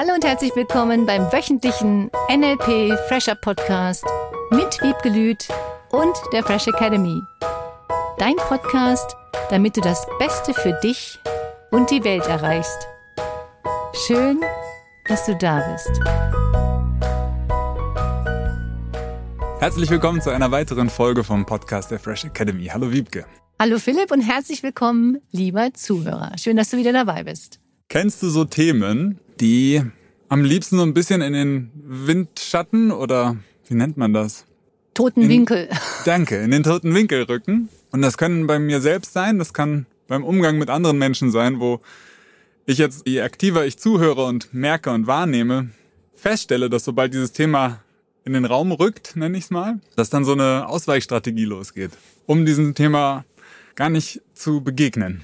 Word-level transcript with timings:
Hallo 0.00 0.14
und 0.14 0.24
herzlich 0.24 0.54
willkommen 0.54 1.06
beim 1.06 1.22
wöchentlichen 1.32 2.08
NLP 2.32 2.96
Fresher 3.08 3.34
Podcast 3.34 4.04
mit 4.52 4.80
Wiebke 4.80 5.08
Lüth 5.08 5.48
und 5.90 6.14
der 6.32 6.44
Fresh 6.44 6.68
Academy. 6.68 7.20
Dein 8.16 8.36
Podcast, 8.36 9.16
damit 9.50 9.76
du 9.76 9.80
das 9.80 10.06
Beste 10.20 10.54
für 10.54 10.78
dich 10.84 11.18
und 11.72 11.90
die 11.90 12.04
Welt 12.04 12.24
erreichst. 12.28 12.86
Schön, 14.06 14.40
dass 15.08 15.26
du 15.26 15.34
da 15.34 15.68
bist. 15.72 15.90
Herzlich 19.58 19.90
willkommen 19.90 20.20
zu 20.20 20.30
einer 20.30 20.52
weiteren 20.52 20.90
Folge 20.90 21.24
vom 21.24 21.44
Podcast 21.44 21.90
der 21.90 21.98
Fresh 21.98 22.24
Academy. 22.24 22.66
Hallo 22.66 22.92
Wiebke. 22.92 23.26
Hallo 23.58 23.80
Philipp 23.80 24.12
und 24.12 24.20
herzlich 24.20 24.62
willkommen, 24.62 25.18
lieber 25.32 25.74
Zuhörer. 25.74 26.38
Schön, 26.38 26.56
dass 26.56 26.70
du 26.70 26.76
wieder 26.76 26.92
dabei 26.92 27.24
bist. 27.24 27.58
Kennst 27.88 28.22
du 28.22 28.28
so 28.28 28.44
Themen, 28.44 29.18
die 29.40 29.82
am 30.28 30.44
liebsten 30.44 30.76
so 30.76 30.82
ein 30.82 30.94
bisschen 30.94 31.22
in 31.22 31.32
den 31.32 31.70
Windschatten 31.74 32.90
oder 32.90 33.36
wie 33.68 33.74
nennt 33.74 33.96
man 33.96 34.12
das? 34.12 34.44
Toten 34.94 35.22
in, 35.22 35.28
Winkel. 35.28 35.68
Danke, 36.04 36.38
in 36.38 36.50
den 36.50 36.62
toten 36.62 36.94
Winkel 36.94 37.22
rücken. 37.22 37.68
Und 37.90 38.02
das 38.02 38.18
können 38.18 38.46
bei 38.46 38.58
mir 38.58 38.80
selbst 38.80 39.12
sein, 39.12 39.38
das 39.38 39.52
kann 39.52 39.86
beim 40.08 40.24
Umgang 40.24 40.58
mit 40.58 40.70
anderen 40.70 40.98
Menschen 40.98 41.30
sein, 41.30 41.60
wo 41.60 41.80
ich 42.66 42.78
jetzt, 42.78 43.06
je 43.06 43.22
aktiver 43.22 43.64
ich 43.64 43.78
zuhöre 43.78 44.24
und 44.24 44.52
merke 44.52 44.90
und 44.90 45.06
wahrnehme, 45.06 45.70
feststelle, 46.14 46.68
dass 46.68 46.84
sobald 46.84 47.14
dieses 47.14 47.32
Thema 47.32 47.80
in 48.24 48.34
den 48.34 48.44
Raum 48.44 48.72
rückt, 48.72 49.16
nenne 49.16 49.38
ich 49.38 49.44
es 49.44 49.50
mal, 49.50 49.80
dass 49.96 50.10
dann 50.10 50.24
so 50.24 50.32
eine 50.32 50.68
Ausweichstrategie 50.68 51.46
losgeht, 51.46 51.92
um 52.26 52.44
diesem 52.44 52.74
Thema 52.74 53.24
gar 53.74 53.88
nicht 53.88 54.20
zu 54.34 54.60
begegnen. 54.60 55.22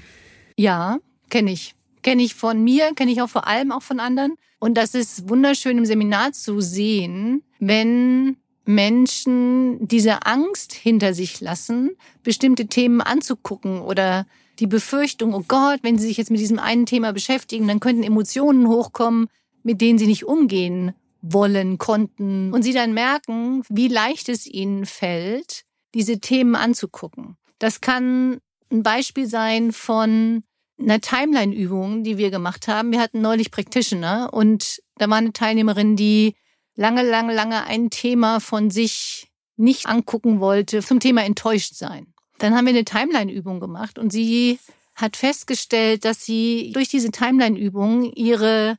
Ja, 0.57 0.97
kenne 1.29 1.51
ich. 1.51 1.75
Kenne 2.05 2.21
ich 2.21 2.35
von 2.35 2.63
mir, 2.63 2.93
kenne 2.93 3.11
ich 3.11 3.19
auch 3.23 3.29
vor 3.29 3.47
allem 3.47 3.71
auch 3.71 3.81
von 3.81 3.99
anderen. 3.99 4.35
Und 4.59 4.75
das 4.75 4.93
ist 4.93 5.27
wunderschön 5.27 5.79
im 5.79 5.87
Seminar 5.87 6.33
zu 6.33 6.61
sehen, 6.61 7.41
wenn 7.59 8.37
Menschen 8.63 9.87
diese 9.87 10.23
Angst 10.23 10.71
hinter 10.73 11.15
sich 11.15 11.41
lassen, 11.41 11.97
bestimmte 12.21 12.67
Themen 12.67 13.01
anzugucken 13.01 13.81
oder 13.81 14.27
die 14.59 14.67
Befürchtung, 14.67 15.33
oh 15.33 15.43
Gott, 15.47 15.79
wenn 15.81 15.97
sie 15.97 16.05
sich 16.05 16.17
jetzt 16.17 16.29
mit 16.29 16.39
diesem 16.39 16.59
einen 16.59 16.85
Thema 16.85 17.11
beschäftigen, 17.11 17.67
dann 17.67 17.79
könnten 17.79 18.03
Emotionen 18.03 18.67
hochkommen, 18.67 19.27
mit 19.63 19.81
denen 19.81 19.97
sie 19.97 20.05
nicht 20.05 20.25
umgehen 20.25 20.93
wollen, 21.23 21.79
konnten. 21.79 22.53
Und 22.53 22.61
sie 22.61 22.73
dann 22.73 22.93
merken, 22.93 23.63
wie 23.67 23.87
leicht 23.87 24.29
es 24.29 24.45
ihnen 24.45 24.85
fällt, 24.85 25.63
diese 25.95 26.19
Themen 26.19 26.53
anzugucken. 26.53 27.35
Das 27.57 27.81
kann 27.81 28.37
ein 28.71 28.83
Beispiel 28.83 29.25
sein 29.25 29.71
von 29.71 30.43
einer 30.79 30.99
Timeline-Übung, 31.01 32.03
die 32.03 32.17
wir 32.17 32.31
gemacht 32.31 32.67
haben. 32.67 32.91
Wir 32.91 32.99
hatten 32.99 33.21
neulich 33.21 33.51
Practitioner 33.51 34.29
und 34.33 34.81
da 34.97 35.09
war 35.09 35.17
eine 35.17 35.33
Teilnehmerin, 35.33 35.95
die 35.95 36.35
lange, 36.75 37.03
lange, 37.03 37.33
lange 37.33 37.65
ein 37.65 37.89
Thema 37.89 38.39
von 38.39 38.69
sich 38.69 39.27
nicht 39.57 39.87
angucken 39.87 40.39
wollte, 40.39 40.81
zum 40.81 40.99
Thema 40.99 41.23
enttäuscht 41.23 41.75
sein. 41.75 42.13
Dann 42.39 42.55
haben 42.55 42.65
wir 42.65 42.73
eine 42.73 42.83
Timeline-Übung 42.83 43.59
gemacht 43.59 43.97
und 43.97 44.11
sie 44.11 44.59
hat 44.95 45.15
festgestellt, 45.15 46.05
dass 46.05 46.25
sie 46.25 46.71
durch 46.73 46.89
diese 46.89 47.11
Timeline-Übung 47.11 48.11
ihre 48.13 48.77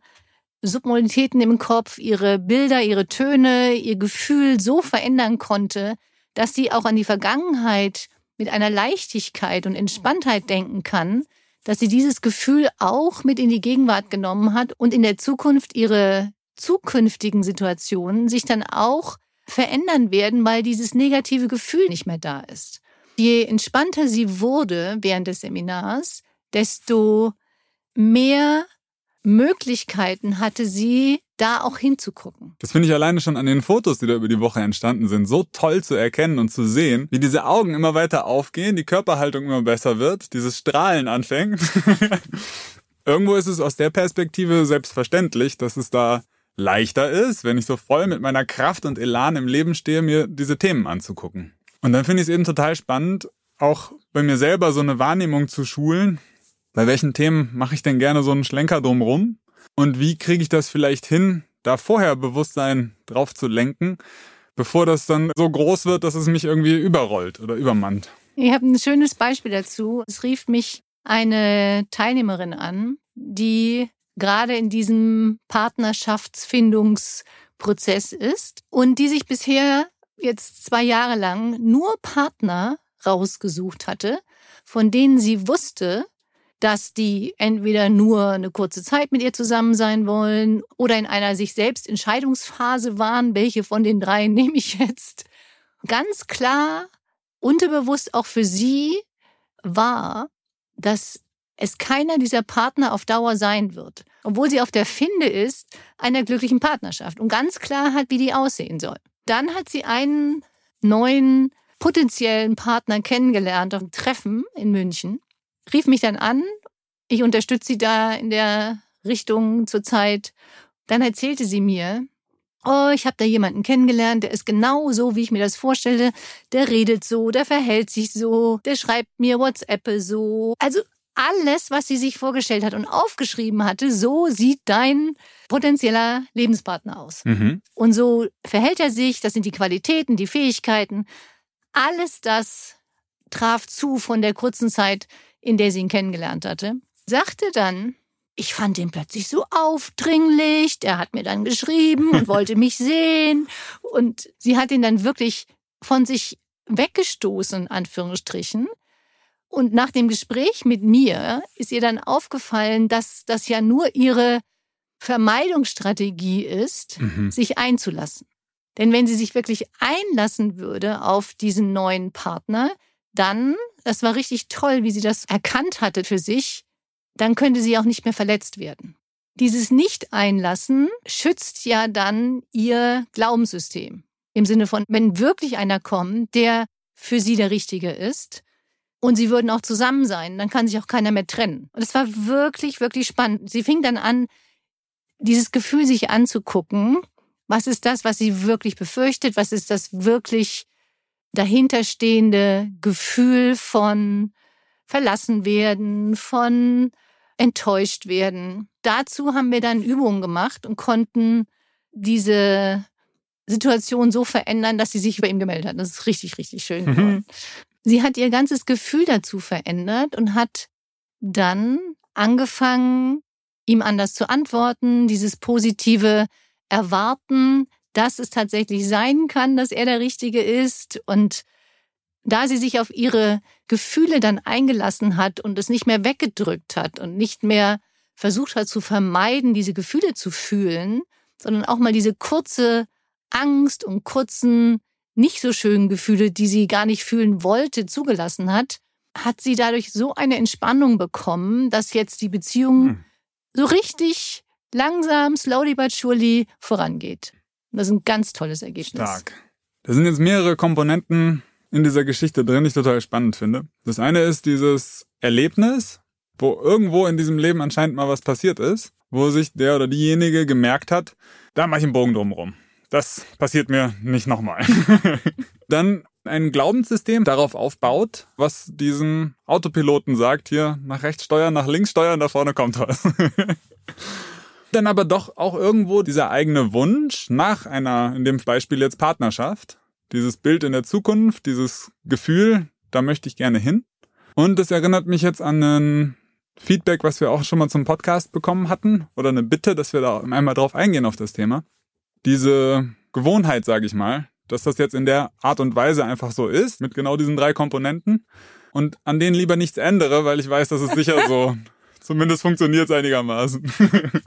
Submodalitäten 0.63 1.41
im 1.41 1.59
Kopf, 1.59 1.99
ihre 1.99 2.39
Bilder, 2.39 2.83
ihre 2.83 3.07
Töne, 3.07 3.75
ihr 3.75 3.97
Gefühl 3.97 4.61
so 4.61 4.83
verändern 4.83 5.39
konnte, 5.39 5.95
dass 6.35 6.55
sie 6.55 6.73
auch 6.73 6.85
an 6.85 6.97
die 6.97 7.05
Vergangenheit 7.05 8.09
mit 8.39 8.49
einer 8.49 8.69
Leichtigkeit 8.69 9.67
und 9.67 9.75
Entspanntheit 9.75 10.51
denken 10.51 10.83
kann, 10.83 11.25
dass 11.67 11.81
sie 11.81 11.89
dieses 11.89 12.21
Gefühl 12.21 12.69
auch 12.79 13.25
mit 13.25 13.41
in 13.41 13.49
die 13.49 13.61
Gegenwart 13.61 14.09
genommen 14.09 14.55
hat 14.55 14.73
und 14.79 14.95
in 14.95 15.03
der 15.03 15.19
Zukunft 15.19 15.75
ihre 15.75 16.31
zukünftigen 16.55 17.43
Situationen 17.43 18.29
sich 18.29 18.45
dann 18.45 18.63
auch 18.63 19.17
verändern 19.49 20.13
werden, 20.13 20.45
weil 20.45 20.63
dieses 20.63 20.95
negative 20.95 21.49
Gefühl 21.49 21.89
nicht 21.89 22.07
mehr 22.07 22.19
da 22.19 22.39
ist. 22.39 22.83
Je 23.17 23.43
entspannter 23.43 24.07
sie 24.07 24.41
wurde 24.41 24.99
während 25.01 25.27
des 25.27 25.41
Seminars, 25.41 26.23
desto 26.53 27.33
mehr 27.97 28.65
Möglichkeiten 29.27 30.39
hatte 30.39 30.67
sie, 30.67 31.21
da 31.37 31.61
auch 31.61 31.79
hinzugucken. 31.79 32.55
Das 32.61 32.73
finde 32.73 32.87
ich 32.87 32.95
alleine 32.95 33.21
schon 33.21 33.37
an 33.37 33.47
den 33.47 33.61
Fotos, 33.61 33.99
die 33.99 34.07
da 34.07 34.15
über 34.15 34.29
die 34.29 34.41
Woche 34.41 34.61
entstanden 34.61 35.09
sind, 35.09 35.27
so 35.27 35.45
toll 35.53 35.83
zu 35.83 35.95
erkennen 35.97 36.39
und 36.39 36.51
zu 36.51 36.65
sehen, 36.65 37.09
wie 37.11 37.19
diese 37.19 37.45
Augen 37.45 37.75
immer 37.75 37.93
weiter 37.93 38.25
aufgehen, 38.25 38.77
die 38.77 38.85
Körperhaltung 38.85 39.45
immer 39.45 39.63
besser 39.63 39.99
wird, 39.99 40.33
dieses 40.33 40.59
Strahlen 40.59 41.09
anfängt. 41.09 41.61
Irgendwo 43.05 43.35
ist 43.35 43.49
es 43.49 43.61
aus 43.61 43.77
der 43.77 43.91
Perspektive 43.91 44.65
selbstverständlich, 44.65 45.59
dass 45.59 45.77
es 45.77 45.91
da 45.91 46.23
leichter 46.57 47.11
ist, 47.11 47.45
wenn 47.45 47.59
ich 47.59 47.67
so 47.67 47.77
voll 47.77 48.07
mit 48.07 48.21
meiner 48.21 48.45
Kraft 48.45 48.87
und 48.87 48.99
Elan 48.99 49.37
im 49.37 49.49
Leben 49.49 49.75
stehe, 49.75 50.03
mir 50.03 50.27
diese 50.29 50.57
Themen 50.57 50.87
anzugucken. 50.87 51.53
Und 51.83 51.93
dann 51.93 52.05
finde 52.05 52.23
ich 52.23 52.29
es 52.29 52.35
eben 52.35 52.45
total 52.45 52.77
spannend, 52.77 53.29
auch 53.59 53.93
bei 54.13 54.23
mir 54.23 54.37
selber 54.37 54.73
so 54.73 54.81
eine 54.81 54.99
Wahrnehmung 54.99 55.49
zu 55.49 55.65
schulen, 55.65 56.19
bei 56.77 56.87
welchen 56.87 57.13
Themen 57.15 57.51
mache 57.55 57.75
ich 57.75 57.83
denn 57.83 57.99
gerne 57.99 58.23
so 58.23 58.31
einen 58.33 58.45
Schlenker 58.45 58.83
drumrum? 58.83 59.39
Und 59.77 59.99
wie 59.99 60.19
kriege 60.19 60.43
ich 60.43 60.51
das 60.51 60.69
vielleicht 60.69 61.07
hin, 61.07 61.45
da 61.63 61.79
vorher 61.79 62.17
Bewusstsein 62.17 62.95
drauf 63.07 63.33
zu 63.35 63.49
lenken, 63.49 63.97
bevor 64.57 64.85
das 64.85 65.07
dann 65.07 65.33
so 65.37 65.49
groß 65.49 65.87
wird, 65.87 66.05
dass 66.05 66.15
es 66.15 66.27
mich 66.27 66.45
irgendwie 66.45 66.79
überrollt 66.79 67.41
oder 67.41 67.55
übermannt? 67.55 68.11
Ich 68.35 68.53
habe 68.53 68.67
ein 68.67 68.79
schönes 68.79 69.15
Beispiel 69.15 69.53
dazu. 69.53 70.05
Es 70.07 70.23
rief 70.23 70.49
mich 70.49 70.83
eine 71.03 71.87
Teilnehmerin 71.91 72.53
an, 72.53 72.99
die 73.15 73.89
gerade 74.17 74.55
in 74.55 74.69
diesem 74.69 75.39
Partnerschaftsfindungsprozess 75.49 78.13
ist 78.13 78.65
und 78.69 78.99
die 78.99 79.09
sich 79.09 79.25
bisher 79.25 79.89
jetzt 80.19 80.67
zwei 80.67 80.83
Jahre 80.83 81.19
lang 81.19 81.59
nur 81.59 81.95
Partner 82.03 82.77
rausgesucht 83.07 83.87
hatte, 83.87 84.19
von 84.63 84.91
denen 84.91 85.19
sie 85.19 85.49
wusste, 85.49 86.05
dass 86.61 86.95
die 86.95 87.35
entweder 87.37 87.89
nur 87.89 88.31
eine 88.31 88.51
kurze 88.51 88.83
Zeit 88.83 89.13
mit 89.13 89.23
ihr 89.23 89.33
zusammen 89.33 89.75
sein 89.75 90.07
wollen 90.07 90.63
oder 90.77 90.99
in 90.99 91.07
einer 91.07 91.37
sich 91.37 91.53
selbst 91.53 91.89
Entscheidungsphase 91.89 92.99
waren, 92.99 93.35
welche 93.35 93.63
von 93.63 93.83
den 93.83 94.01
dreien 94.01 94.35
nehme 94.35 94.57
ich 94.57 94.79
jetzt. 94.79 95.25
Ganz 95.87 96.27
klar, 96.27 96.87
unterbewusst 97.41 98.15
auch 98.15 98.27
für 98.27 98.45
sie 98.45 98.99
war, 99.63 100.29
dass 100.77 101.21
es 101.57 101.79
keiner 101.79 102.19
dieser 102.19 102.43
Partner 102.43 102.93
auf 102.93 103.05
Dauer 103.05 103.37
sein 103.37 103.75
wird, 103.75 104.05
obwohl 104.25 104.51
sie 104.51 104.61
auf 104.61 104.71
der 104.71 104.85
Finde 104.85 105.27
ist 105.27 105.69
einer 105.97 106.23
glücklichen 106.23 106.61
Partnerschaft 106.61 107.19
und 107.21 107.29
ganz 107.29 107.59
klar 107.61 107.95
hat, 107.95 108.07
wie 108.11 108.19
die 108.19 108.35
aussehen 108.35 108.79
soll. 108.79 108.97
Dann 109.25 109.55
hat 109.55 109.69
sie 109.69 109.85
einen 109.85 110.45
neuen 110.83 111.51
potenziellen 111.79 112.57
Partner 112.57 113.01
kennengelernt 113.01 113.75
auf 113.75 113.83
einem 113.83 113.91
Treffen 113.91 114.45
in 114.55 114.71
München 114.71 115.21
rief 115.73 115.87
mich 115.87 116.01
dann 116.01 116.17
an. 116.17 116.43
Ich 117.09 117.23
unterstütze 117.23 117.67
sie 117.67 117.79
da 117.79 118.15
in 118.15 118.31
der 118.31 118.79
Richtung 119.05 119.67
zurzeit. 119.67 120.33
Dann 120.87 121.03
erzählte 121.03 121.45
sie 121.45 121.61
mir, 121.61 122.07
oh, 122.65 122.91
ich 122.93 123.07
habe 123.07 123.17
da 123.19 123.25
jemanden 123.25 123.63
kennengelernt, 123.63 124.25
der 124.25 124.33
ist 124.33 124.45
genau 124.45 124.91
so, 124.93 125.17
wie 125.17 125.23
ich 125.23 125.31
mir 125.31 125.43
das 125.43 125.57
vorstelle. 125.57 126.13
Der 126.53 126.69
redet 126.69 127.05
so, 127.05 127.31
der 127.31 127.45
verhält 127.45 127.91
sich 127.91 128.13
so, 128.13 128.59
der 128.65 128.77
schreibt 128.77 129.11
mir 129.19 129.39
WhatsApp 129.39 129.89
so. 129.99 130.55
Also 130.59 130.81
alles, 131.15 131.71
was 131.71 131.87
sie 131.87 131.97
sich 131.97 132.19
vorgestellt 132.19 132.63
hat 132.63 132.75
und 132.75 132.87
aufgeschrieben 132.87 133.65
hatte, 133.65 133.91
so 133.91 134.29
sieht 134.29 134.61
dein 134.67 135.17
potenzieller 135.49 136.25
Lebenspartner 136.35 137.01
aus. 137.01 137.25
Mhm. 137.25 137.63
Und 137.75 137.93
so 137.95 138.27
verhält 138.45 138.81
er 138.81 138.91
sich, 138.91 139.21
das 139.21 139.33
sind 139.33 139.47
die 139.47 139.51
Qualitäten, 139.51 140.17
die 140.17 140.27
Fähigkeiten. 140.27 141.07
Alles 141.73 142.21
das 142.21 142.77
traf 143.31 143.67
zu 143.67 143.99
von 143.99 144.21
der 144.21 144.35
kurzen 144.35 144.71
Zeit, 144.71 145.09
in 145.47 145.57
der 145.57 145.71
sie 145.71 145.79
ihn 145.79 145.89
kennengelernt 145.89 146.45
hatte, 146.45 146.75
sagte 147.07 147.47
dann, 147.53 147.95
ich 148.35 148.53
fand 148.53 148.79
ihn 148.79 148.91
plötzlich 148.91 149.29
so 149.29 149.45
aufdringlich, 149.51 150.81
der 150.81 150.99
hat 150.99 151.15
mir 151.15 151.23
dann 151.23 151.45
geschrieben 151.45 152.11
und 152.11 152.27
wollte 152.29 152.57
mich 152.57 152.77
sehen 152.77 153.47
und 153.81 154.29
sie 154.39 154.57
hat 154.57 154.73
ihn 154.73 154.83
dann 154.83 155.05
wirklich 155.05 155.47
von 155.83 156.05
sich 156.05 156.39
weggestoßen, 156.67 157.69
Anführungsstrichen. 157.69 158.67
Und 159.47 159.73
nach 159.73 159.93
dem 159.93 160.09
Gespräch 160.09 160.65
mit 160.65 160.83
mir 160.83 161.43
ist 161.55 161.71
ihr 161.71 161.81
dann 161.81 162.01
aufgefallen, 162.01 162.89
dass 162.89 163.25
das 163.25 163.47
ja 163.47 163.61
nur 163.61 163.95
ihre 163.95 164.41
Vermeidungsstrategie 164.99 166.45
ist, 166.45 167.01
mhm. 167.01 167.31
sich 167.31 167.57
einzulassen. 167.57 168.27
Denn 168.79 168.93
wenn 168.93 169.07
sie 169.07 169.15
sich 169.15 169.37
wirklich 169.37 169.67
einlassen 169.79 170.57
würde 170.57 171.03
auf 171.03 171.35
diesen 171.35 171.73
neuen 171.73 172.11
Partner, 172.11 172.73
dann, 173.13 173.55
das 173.87 174.03
war 174.03 174.17
richtig 174.17 174.49
toll, 174.49 174.83
wie 174.83 174.91
sie 174.91 175.01
das 175.01 175.25
erkannt 175.27 175.81
hatte 175.81 176.03
für 176.03 176.19
sich, 176.19 176.65
dann 177.15 177.37
könnte 177.37 177.63
sie 177.63 177.79
auch 177.79 177.85
nicht 177.85 178.05
mehr 178.05 178.13
verletzt 178.13 178.59
werden. 178.59 178.97
Dieses 179.35 179.71
Nicht-Einlassen 179.71 180.89
schützt 181.07 181.65
ja 181.67 181.87
dann 181.87 182.43
ihr 182.51 183.07
Glaubenssystem. 183.13 184.03
Im 184.35 184.45
Sinne 184.45 184.67
von, 184.67 184.85
wenn 184.89 185.19
wirklich 185.19 185.57
einer 185.57 185.79
kommt, 185.79 186.35
der 186.35 186.67
für 186.95 187.21
sie 187.21 187.37
der 187.37 187.51
Richtige 187.51 187.91
ist, 187.91 188.43
und 188.99 189.15
sie 189.15 189.31
würden 189.31 189.51
auch 189.51 189.61
zusammen 189.61 190.05
sein, 190.05 190.37
dann 190.37 190.51
kann 190.51 190.67
sich 190.67 190.79
auch 190.79 190.89
keiner 190.89 191.13
mehr 191.13 191.27
trennen. 191.27 191.71
Und 191.73 191.83
es 191.83 191.95
war 191.95 192.07
wirklich, 192.09 192.81
wirklich 192.81 193.07
spannend. 193.07 193.51
Sie 193.51 193.63
fing 193.63 193.83
dann 193.83 193.99
an, 193.99 194.27
dieses 195.19 195.53
Gefühl 195.53 195.87
sich 195.87 196.11
anzugucken, 196.11 196.99
was 197.47 197.69
ist 197.69 197.85
das, 197.85 198.05
was 198.05 198.19
sie 198.19 198.43
wirklich 198.43 198.75
befürchtet, 198.75 199.37
was 199.37 199.53
ist 199.53 199.71
das 199.71 199.91
wirklich 199.93 200.67
dahinterstehende 201.39 202.71
Gefühl 202.81 203.57
von 203.57 204.33
verlassen 204.87 205.45
werden, 205.45 206.17
von 206.17 206.93
enttäuscht 207.37 208.07
werden. 208.07 208.69
Dazu 208.83 209.35
haben 209.35 209.53
wir 209.53 209.61
dann 209.61 209.83
Übungen 209.83 210.21
gemacht 210.21 210.65
und 210.65 210.77
konnten 210.77 211.47
diese 211.93 212.85
Situation 213.47 214.11
so 214.11 214.25
verändern, 214.25 214.79
dass 214.79 214.91
sie 214.91 214.99
sich 214.99 215.21
bei 215.21 215.29
ihm 215.29 215.39
gemeldet 215.39 215.67
hat. 215.67 215.79
Das 215.79 215.91
ist 215.91 216.07
richtig, 216.07 216.39
richtig 216.39 216.65
schön 216.65 216.85
mhm. 216.85 217.25
Sie 217.85 218.03
hat 218.03 218.17
ihr 218.17 218.31
ganzes 218.31 218.67
Gefühl 218.67 219.05
dazu 219.05 219.39
verändert 219.39 220.17
und 220.17 220.35
hat 220.35 220.67
dann 221.21 221.79
angefangen, 222.15 223.23
ihm 223.65 223.81
anders 223.81 224.15
zu 224.15 224.29
antworten, 224.29 225.07
dieses 225.07 225.37
positive 225.37 226.27
Erwarten, 226.69 227.69
dass 227.97 228.19
es 228.19 228.29
tatsächlich 228.29 228.87
sein 228.87 229.27
kann, 229.27 229.57
dass 229.57 229.73
er 229.73 229.87
der 229.87 230.01
Richtige 230.01 230.43
ist. 230.43 231.01
Und 231.07 231.45
da 232.25 232.47
sie 232.47 232.59
sich 232.59 232.79
auf 232.79 232.91
ihre 232.91 233.41
Gefühle 233.69 234.21
dann 234.21 234.39
eingelassen 234.39 235.17
hat 235.17 235.41
und 235.41 235.59
es 235.59 235.71
nicht 235.71 235.87
mehr 235.87 236.05
weggedrückt 236.05 236.77
hat 236.77 236.99
und 236.99 237.17
nicht 237.17 237.43
mehr 237.43 237.81
versucht 238.15 238.57
hat 238.57 238.69
zu 238.69 238.81
vermeiden, 238.81 239.55
diese 239.55 239.73
Gefühle 239.73 240.15
zu 240.15 240.31
fühlen, 240.31 241.03
sondern 241.41 241.65
auch 241.65 241.79
mal 241.79 241.93
diese 241.93 242.15
kurze 242.15 242.87
Angst 243.31 243.85
und 243.85 244.05
kurzen, 244.05 244.81
nicht 245.15 245.41
so 245.41 245.53
schönen 245.53 245.89
Gefühle, 245.89 246.31
die 246.31 246.47
sie 246.47 246.67
gar 246.67 246.85
nicht 246.85 247.05
fühlen 247.05 247.43
wollte, 247.43 247.87
zugelassen 247.87 248.53
hat, 248.53 248.79
hat 249.17 249.41
sie 249.41 249.55
dadurch 249.55 249.93
so 249.93 250.15
eine 250.15 250.37
Entspannung 250.37 250.99
bekommen, 250.99 251.71
dass 251.71 251.95
jetzt 251.95 252.21
die 252.21 252.29
Beziehung 252.29 252.89
hm. 252.89 253.05
so 253.55 253.65
richtig 253.65 254.45
langsam, 254.75 255.37
slowly 255.37 255.75
but 255.75 255.93
surely 255.93 256.47
vorangeht. 256.59 257.33
Das 257.73 257.89
ist 257.89 257.93
ein 257.93 258.05
ganz 258.05 258.33
tolles 258.33 258.63
Ergebnis. 258.63 259.03
Stark. 259.03 259.33
Da 259.83 259.93
sind 259.93 260.05
jetzt 260.05 260.19
mehrere 260.19 260.57
Komponenten 260.57 261.43
in 261.71 261.85
dieser 261.85 262.05
Geschichte 262.05 262.45
drin, 262.45 262.65
die 262.65 262.69
ich 262.69 262.75
total 262.75 263.01
spannend 263.01 263.37
finde. 263.37 263.67
Das 263.85 263.99
eine 263.99 264.21
ist 264.21 264.47
dieses 264.47 265.07
Erlebnis, 265.21 266.01
wo 266.39 266.59
irgendwo 266.61 267.07
in 267.07 267.17
diesem 267.17 267.39
Leben 267.39 267.61
anscheinend 267.61 267.97
mal 267.97 268.09
was 268.09 268.23
passiert 268.23 268.59
ist, 268.59 268.93
wo 269.11 269.31
sich 269.31 269.53
der 269.53 269.77
oder 269.77 269.89
diejenige 269.89 270.47
gemerkt 270.47 270.91
hat, 270.91 271.17
da 271.55 271.67
mache 271.67 271.79
ich 271.79 271.85
einen 271.85 271.93
Bogen 271.93 272.15
drumherum. 272.15 272.55
Das 272.91 273.27
passiert 273.39 273.69
mir 273.69 273.95
nicht 274.03 274.27
nochmal. 274.27 274.65
Dann 275.69 276.05
ein 276.25 276.53
Glaubenssystem 276.53 277.25
darauf 277.25 277.55
aufbaut, 277.55 278.27
was 278.37 278.67
diesen 278.69 279.35
Autopiloten 279.47 280.17
sagt, 280.17 280.49
hier 280.49 280.79
nach 280.85 281.03
rechts 281.03 281.25
steuern, 281.25 281.55
nach 281.55 281.67
links 281.67 281.91
steuern, 281.91 282.21
da 282.21 282.29
vorne 282.29 282.55
kommt 282.55 282.79
was. 282.79 283.03
Dann 284.77 284.87
aber 284.87 285.07
doch 285.07 285.39
auch 285.39 285.55
irgendwo 285.55 286.03
dieser 286.03 286.31
eigene 286.31 286.75
Wunsch 286.75 287.31
nach 287.31 287.65
einer, 287.65 288.13
in 288.15 288.27
dem 288.27 288.37
Beispiel 288.37 288.79
jetzt 288.79 288.99
Partnerschaft, 288.99 289.79
dieses 290.13 290.37
Bild 290.37 290.65
in 290.65 290.73
der 290.73 290.83
Zukunft, 290.83 291.47
dieses 291.47 291.91
Gefühl, 292.05 292.69
da 292.91 293.01
möchte 293.01 293.27
ich 293.27 293.37
gerne 293.37 293.59
hin. 293.59 293.87
Und 294.35 294.59
das 294.59 294.71
erinnert 294.71 295.07
mich 295.07 295.23
jetzt 295.23 295.41
an 295.41 295.63
ein 295.63 296.17
Feedback, 296.59 297.05
was 297.05 297.23
wir 297.23 297.31
auch 297.31 297.43
schon 297.43 297.59
mal 297.59 297.71
zum 297.71 297.87
Podcast 297.87 298.33
bekommen 298.33 298.69
hatten, 298.69 299.07
oder 299.17 299.31
eine 299.31 299.43
Bitte, 299.43 299.75
dass 299.75 299.95
wir 299.95 300.03
da 300.03 300.21
einmal 300.21 300.53
drauf 300.53 300.75
eingehen 300.75 301.07
auf 301.07 301.17
das 301.17 301.33
Thema. 301.33 301.65
Diese 302.27 302.87
Gewohnheit, 303.15 303.65
sage 303.65 303.87
ich 303.87 303.95
mal, 303.95 304.29
dass 304.47 304.65
das 304.65 304.77
jetzt 304.77 304.95
in 304.95 305.07
der 305.07 305.33
Art 305.41 305.59
und 305.61 305.75
Weise 305.75 306.05
einfach 306.05 306.33
so 306.33 306.49
ist, 306.49 306.83
mit 306.83 306.95
genau 306.95 307.17
diesen 307.17 307.39
drei 307.39 307.55
Komponenten 307.55 308.27
und 308.73 308.99
an 309.05 309.21
denen 309.21 309.37
lieber 309.37 309.57
nichts 309.57 309.79
ändere, 309.79 310.27
weil 310.27 310.39
ich 310.39 310.51
weiß, 310.51 310.69
dass 310.69 310.83
es 310.83 310.91
sicher 310.91 311.17
so 311.29 311.57
zumindest 312.07 312.43
funktioniert 312.43 312.89
es 312.89 312.97
einigermaßen. 312.97 313.71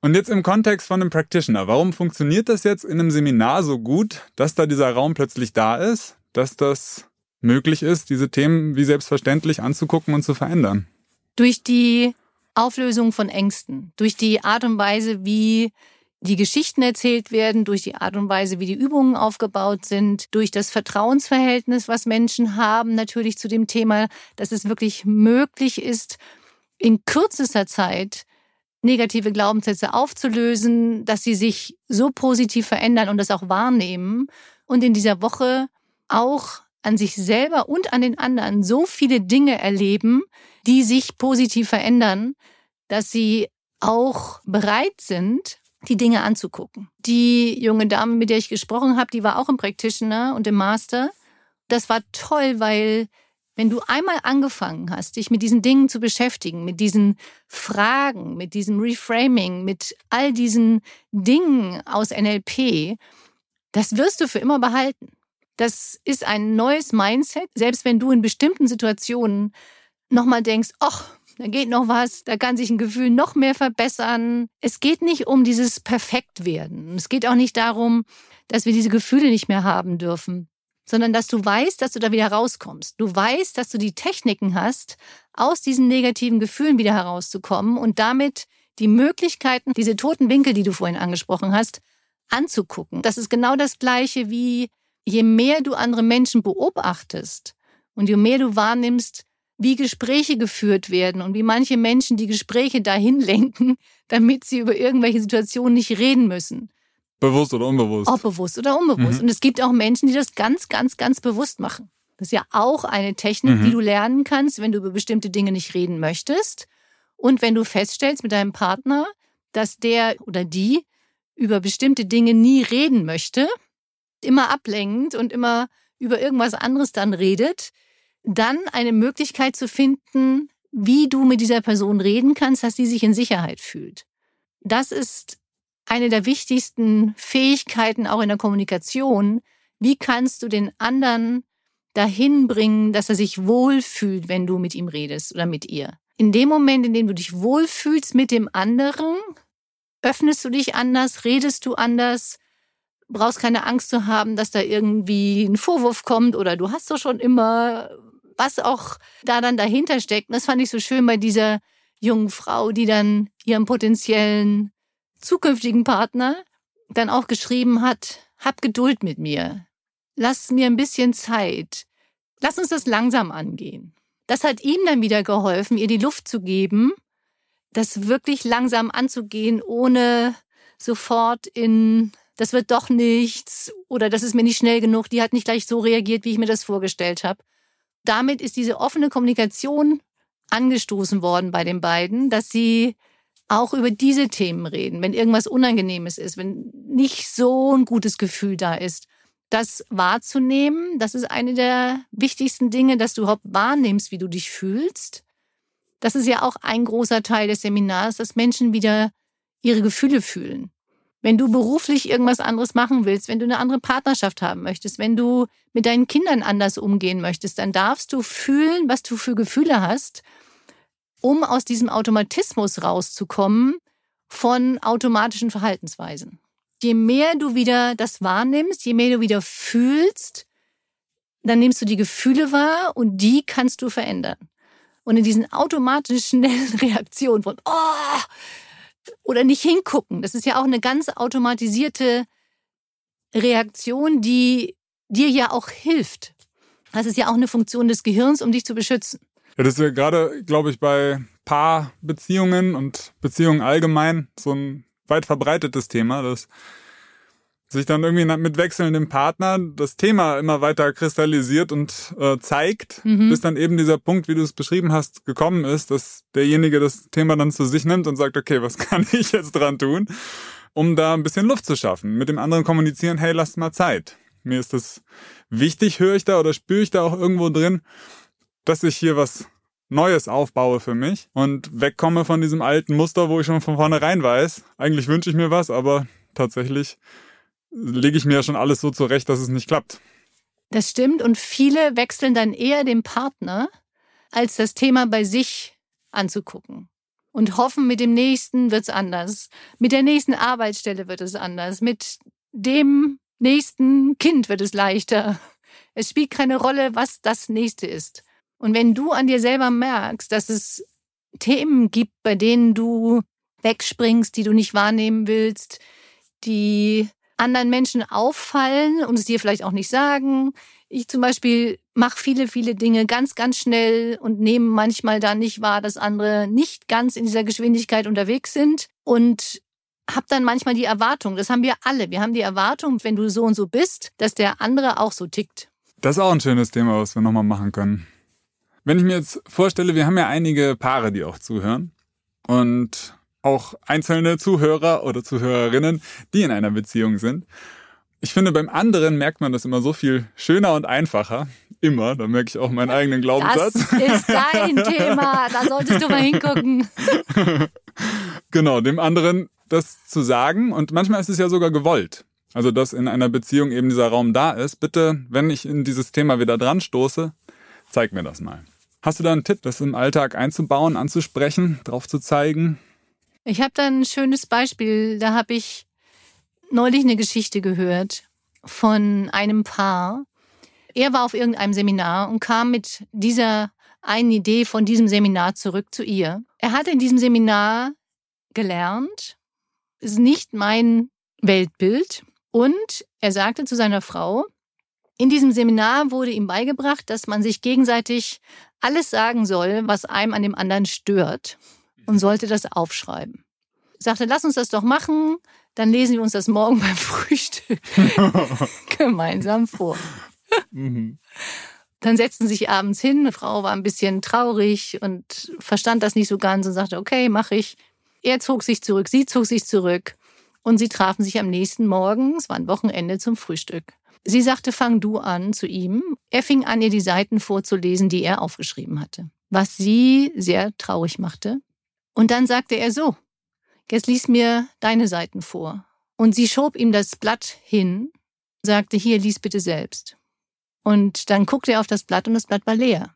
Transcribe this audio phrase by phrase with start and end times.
[0.00, 3.78] Und jetzt im Kontext von einem Practitioner, warum funktioniert das jetzt in einem Seminar so
[3.78, 7.06] gut, dass da dieser Raum plötzlich da ist, dass das
[7.40, 10.88] möglich ist, diese Themen wie selbstverständlich anzugucken und zu verändern?
[11.36, 12.14] Durch die
[12.54, 15.72] Auflösung von Ängsten, durch die Art und Weise, wie
[16.20, 20.50] die Geschichten erzählt werden, durch die Art und Weise, wie die Übungen aufgebaut sind, durch
[20.50, 26.18] das Vertrauensverhältnis, was Menschen haben, natürlich zu dem Thema, dass es wirklich möglich ist,
[26.82, 28.24] in kürzester Zeit
[28.82, 34.26] negative Glaubenssätze aufzulösen, dass sie sich so positiv verändern und das auch wahrnehmen
[34.66, 35.68] und in dieser Woche
[36.08, 40.22] auch an sich selber und an den anderen so viele Dinge erleben,
[40.66, 42.34] die sich positiv verändern,
[42.88, 43.48] dass sie
[43.78, 45.58] auch bereit sind,
[45.88, 46.88] die Dinge anzugucken.
[46.98, 50.56] Die junge Dame, mit der ich gesprochen habe, die war auch im Practitioner und im
[50.56, 51.10] Master.
[51.68, 53.06] Das war toll, weil
[53.62, 57.16] wenn du einmal angefangen hast, dich mit diesen Dingen zu beschäftigen, mit diesen
[57.46, 60.80] Fragen, mit diesem Reframing, mit all diesen
[61.12, 62.98] Dingen aus NLP,
[63.70, 65.12] das wirst du für immer behalten.
[65.54, 69.54] Das ist ein neues Mindset, selbst wenn du in bestimmten Situationen
[70.10, 74.48] nochmal denkst, ach, da geht noch was, da kann sich ein Gefühl noch mehr verbessern.
[74.60, 76.96] Es geht nicht um dieses Perfektwerden.
[76.96, 78.02] Es geht auch nicht darum,
[78.48, 80.48] dass wir diese Gefühle nicht mehr haben dürfen
[80.92, 83.00] sondern dass du weißt, dass du da wieder rauskommst.
[83.00, 84.98] Du weißt, dass du die Techniken hast,
[85.32, 88.44] aus diesen negativen Gefühlen wieder herauszukommen und damit
[88.78, 91.80] die Möglichkeiten, diese toten Winkel, die du vorhin angesprochen hast,
[92.28, 93.00] anzugucken.
[93.00, 94.68] Das ist genau das Gleiche wie,
[95.06, 97.54] je mehr du andere Menschen beobachtest
[97.94, 99.24] und je mehr du wahrnimmst,
[99.56, 104.76] wie Gespräche geführt werden und wie manche Menschen die Gespräche dahin lenken, damit sie über
[104.76, 106.68] irgendwelche Situationen nicht reden müssen.
[107.22, 108.10] Bewusst oder unbewusst?
[108.10, 109.18] Auch bewusst oder unbewusst.
[109.18, 109.20] Mhm.
[109.20, 111.88] Und es gibt auch Menschen, die das ganz, ganz, ganz bewusst machen.
[112.16, 113.64] Das ist ja auch eine Technik, mhm.
[113.64, 116.66] die du lernen kannst, wenn du über bestimmte Dinge nicht reden möchtest.
[117.16, 119.06] Und wenn du feststellst mit deinem Partner,
[119.52, 120.84] dass der oder die
[121.36, 123.48] über bestimmte Dinge nie reden möchte,
[124.20, 125.68] immer ablenkend und immer
[126.00, 127.70] über irgendwas anderes dann redet,
[128.24, 133.04] dann eine Möglichkeit zu finden, wie du mit dieser Person reden kannst, dass sie sich
[133.04, 134.06] in Sicherheit fühlt.
[134.60, 135.38] Das ist
[135.92, 139.42] eine der wichtigsten Fähigkeiten auch in der Kommunikation.
[139.78, 141.44] Wie kannst du den anderen
[141.92, 145.98] dahin bringen, dass er sich wohlfühlt, wenn du mit ihm redest oder mit ihr?
[146.16, 149.18] In dem Moment, in dem du dich wohlfühlst mit dem anderen,
[150.00, 152.38] öffnest du dich anders, redest du anders,
[153.08, 156.96] brauchst keine Angst zu haben, dass da irgendwie ein Vorwurf kommt oder du hast doch
[156.96, 157.90] schon immer,
[158.38, 160.32] was auch da dann dahinter steckt.
[160.32, 161.58] Das fand ich so schön bei dieser
[162.00, 164.72] jungen Frau, die dann ihren potenziellen
[165.22, 166.36] zukünftigen Partner
[166.88, 169.66] dann auch geschrieben hat, hab Geduld mit mir.
[170.14, 171.86] Lass mir ein bisschen Zeit.
[172.40, 173.94] Lass uns das langsam angehen.
[174.26, 176.92] Das hat ihm dann wieder geholfen, ihr die Luft zu geben,
[177.72, 180.34] das wirklich langsam anzugehen, ohne
[180.78, 185.32] sofort in, das wird doch nichts oder das ist mir nicht schnell genug, die hat
[185.32, 187.42] nicht gleich so reagiert, wie ich mir das vorgestellt habe.
[188.04, 190.02] Damit ist diese offene Kommunikation
[190.50, 192.96] angestoßen worden bei den beiden, dass sie
[193.52, 198.56] auch über diese Themen reden, wenn irgendwas Unangenehmes ist, wenn nicht so ein gutes Gefühl
[198.56, 199.08] da ist.
[199.50, 204.50] Das wahrzunehmen, das ist eine der wichtigsten Dinge, dass du überhaupt wahrnimmst, wie du dich
[204.50, 205.22] fühlst.
[206.00, 209.12] Das ist ja auch ein großer Teil des Seminars, dass Menschen wieder
[209.60, 210.70] ihre Gefühle fühlen.
[211.20, 215.14] Wenn du beruflich irgendwas anderes machen willst, wenn du eine andere Partnerschaft haben möchtest, wenn
[215.14, 219.82] du mit deinen Kindern anders umgehen möchtest, dann darfst du fühlen, was du für Gefühle
[219.82, 220.22] hast,
[221.22, 223.78] um aus diesem Automatismus rauszukommen
[224.28, 226.40] von automatischen Verhaltensweisen.
[226.82, 230.46] Je mehr du wieder das wahrnimmst, je mehr du wieder fühlst,
[231.42, 234.36] dann nimmst du die Gefühle wahr und die kannst du verändern.
[235.04, 238.20] Und in diesen automatischen schnellen Reaktionen von, oh,
[239.22, 240.22] oder nicht hingucken.
[240.22, 242.24] Das ist ja auch eine ganz automatisierte
[243.34, 244.76] Reaktion, die
[245.08, 246.34] dir ja auch hilft.
[246.92, 249.20] Das ist ja auch eine Funktion des Gehirns, um dich zu beschützen.
[249.56, 255.26] Ja, das ist ja gerade, glaube ich, bei Paarbeziehungen und Beziehungen allgemein so ein weit
[255.26, 256.48] verbreitetes Thema, dass
[257.72, 263.30] sich dann irgendwie mit wechselndem Partner das Thema immer weiter kristallisiert und äh, zeigt, mhm.
[263.30, 267.08] bis dann eben dieser Punkt, wie du es beschrieben hast, gekommen ist, dass derjenige das
[267.10, 270.06] Thema dann zu sich nimmt und sagt, okay, was kann ich jetzt dran tun,
[270.74, 274.16] um da ein bisschen Luft zu schaffen, mit dem anderen kommunizieren, hey, lasst mal Zeit.
[274.44, 275.02] Mir ist das
[275.50, 277.82] wichtig, höre ich da oder spüre ich da auch irgendwo drin,
[278.64, 279.46] dass ich hier was
[279.88, 284.22] Neues aufbaue für mich und wegkomme von diesem alten Muster, wo ich schon von vornherein
[284.22, 286.98] weiß, eigentlich wünsche ich mir was, aber tatsächlich
[287.70, 290.00] lege ich mir ja schon alles so zurecht, dass es nicht klappt.
[290.70, 293.68] Das stimmt und viele wechseln dann eher den Partner,
[294.30, 295.76] als das Thema bei sich
[296.10, 296.88] anzugucken
[297.32, 301.80] und hoffen, mit dem nächsten wird es anders, mit der nächsten Arbeitsstelle wird es anders,
[301.80, 302.18] mit
[302.52, 305.38] dem nächsten Kind wird es leichter.
[305.94, 308.22] Es spielt keine Rolle, was das nächste ist.
[308.62, 310.86] Und wenn du an dir selber merkst, dass es
[311.40, 313.22] Themen gibt, bei denen du
[313.62, 315.80] wegspringst, die du nicht wahrnehmen willst,
[316.44, 320.52] die anderen Menschen auffallen und es dir vielleicht auch nicht sagen.
[320.88, 325.60] Ich zum Beispiel mache viele, viele Dinge ganz, ganz schnell und nehme manchmal dann nicht
[325.60, 329.60] wahr, dass andere nicht ganz in dieser Geschwindigkeit unterwegs sind und
[330.08, 333.28] habe dann manchmal die Erwartung, das haben wir alle, wir haben die Erwartung, wenn du
[333.28, 335.68] so und so bist, dass der andere auch so tickt.
[336.00, 338.06] Das ist auch ein schönes Thema, was wir nochmal machen können.
[338.84, 341.92] Wenn ich mir jetzt vorstelle, wir haben ja einige Paare, die auch zuhören
[342.46, 346.02] und auch einzelne Zuhörer oder Zuhörerinnen,
[346.34, 347.46] die in einer Beziehung sind.
[348.20, 351.48] Ich finde, beim anderen merkt man das immer so viel schöner und einfacher.
[351.80, 352.14] Immer.
[352.14, 353.72] Da merke ich auch meinen eigenen Glaubenssatz.
[353.72, 355.48] Das ist dein Thema.
[355.52, 356.86] Da solltest du mal hingucken.
[358.52, 360.72] genau, dem anderen das zu sagen.
[360.72, 362.24] Und manchmal ist es ja sogar gewollt.
[362.54, 364.76] Also, dass in einer Beziehung eben dieser Raum da ist.
[364.76, 367.32] Bitte, wenn ich in dieses Thema wieder dran stoße,
[367.90, 368.62] zeig mir das mal.
[369.02, 372.78] Hast du da einen Tipp, das im Alltag einzubauen, anzusprechen, drauf zu zeigen?
[373.44, 375.18] Ich habe da ein schönes Beispiel.
[375.18, 375.86] Da habe ich
[376.70, 378.28] neulich eine Geschichte gehört
[378.64, 380.24] von einem Paar.
[380.94, 385.88] Er war auf irgendeinem Seminar und kam mit dieser einen Idee von diesem Seminar zurück
[385.90, 386.44] zu ihr.
[386.58, 387.90] Er hatte in diesem Seminar
[388.54, 389.36] gelernt,
[389.98, 392.22] ist nicht mein Weltbild.
[392.52, 394.44] Und er sagte zu seiner Frau,
[395.22, 398.40] in diesem Seminar wurde ihm beigebracht, dass man sich gegenseitig
[398.80, 401.58] alles sagen soll, was einem an dem anderen stört
[402.06, 403.44] und sollte das aufschreiben.
[404.00, 405.36] Ich sagte, lass uns das doch machen,
[405.76, 407.78] dann lesen wir uns das morgen beim Frühstück
[408.98, 409.96] gemeinsam vor.
[410.72, 411.18] Mhm.
[412.00, 416.26] Dann setzten sich abends hin, eine Frau war ein bisschen traurig und verstand das nicht
[416.26, 417.76] so ganz und sagte, okay, mache ich.
[418.22, 420.16] Er zog sich zurück, sie zog sich zurück
[420.64, 423.84] und sie trafen sich am nächsten Morgen, es war ein Wochenende, zum Frühstück.
[424.24, 426.02] Sie sagte, fang du an zu ihm.
[426.30, 431.18] Er fing an, ihr die Seiten vorzulesen, die er aufgeschrieben hatte, was sie sehr traurig
[431.18, 431.58] machte.
[432.14, 433.16] Und dann sagte er so,
[433.90, 435.84] jetzt lies mir deine Seiten vor.
[436.16, 438.12] Und sie schob ihm das Blatt hin,
[438.62, 440.16] sagte, hier, lies bitte selbst.
[440.84, 443.14] Und dann guckte er auf das Blatt und das Blatt war leer.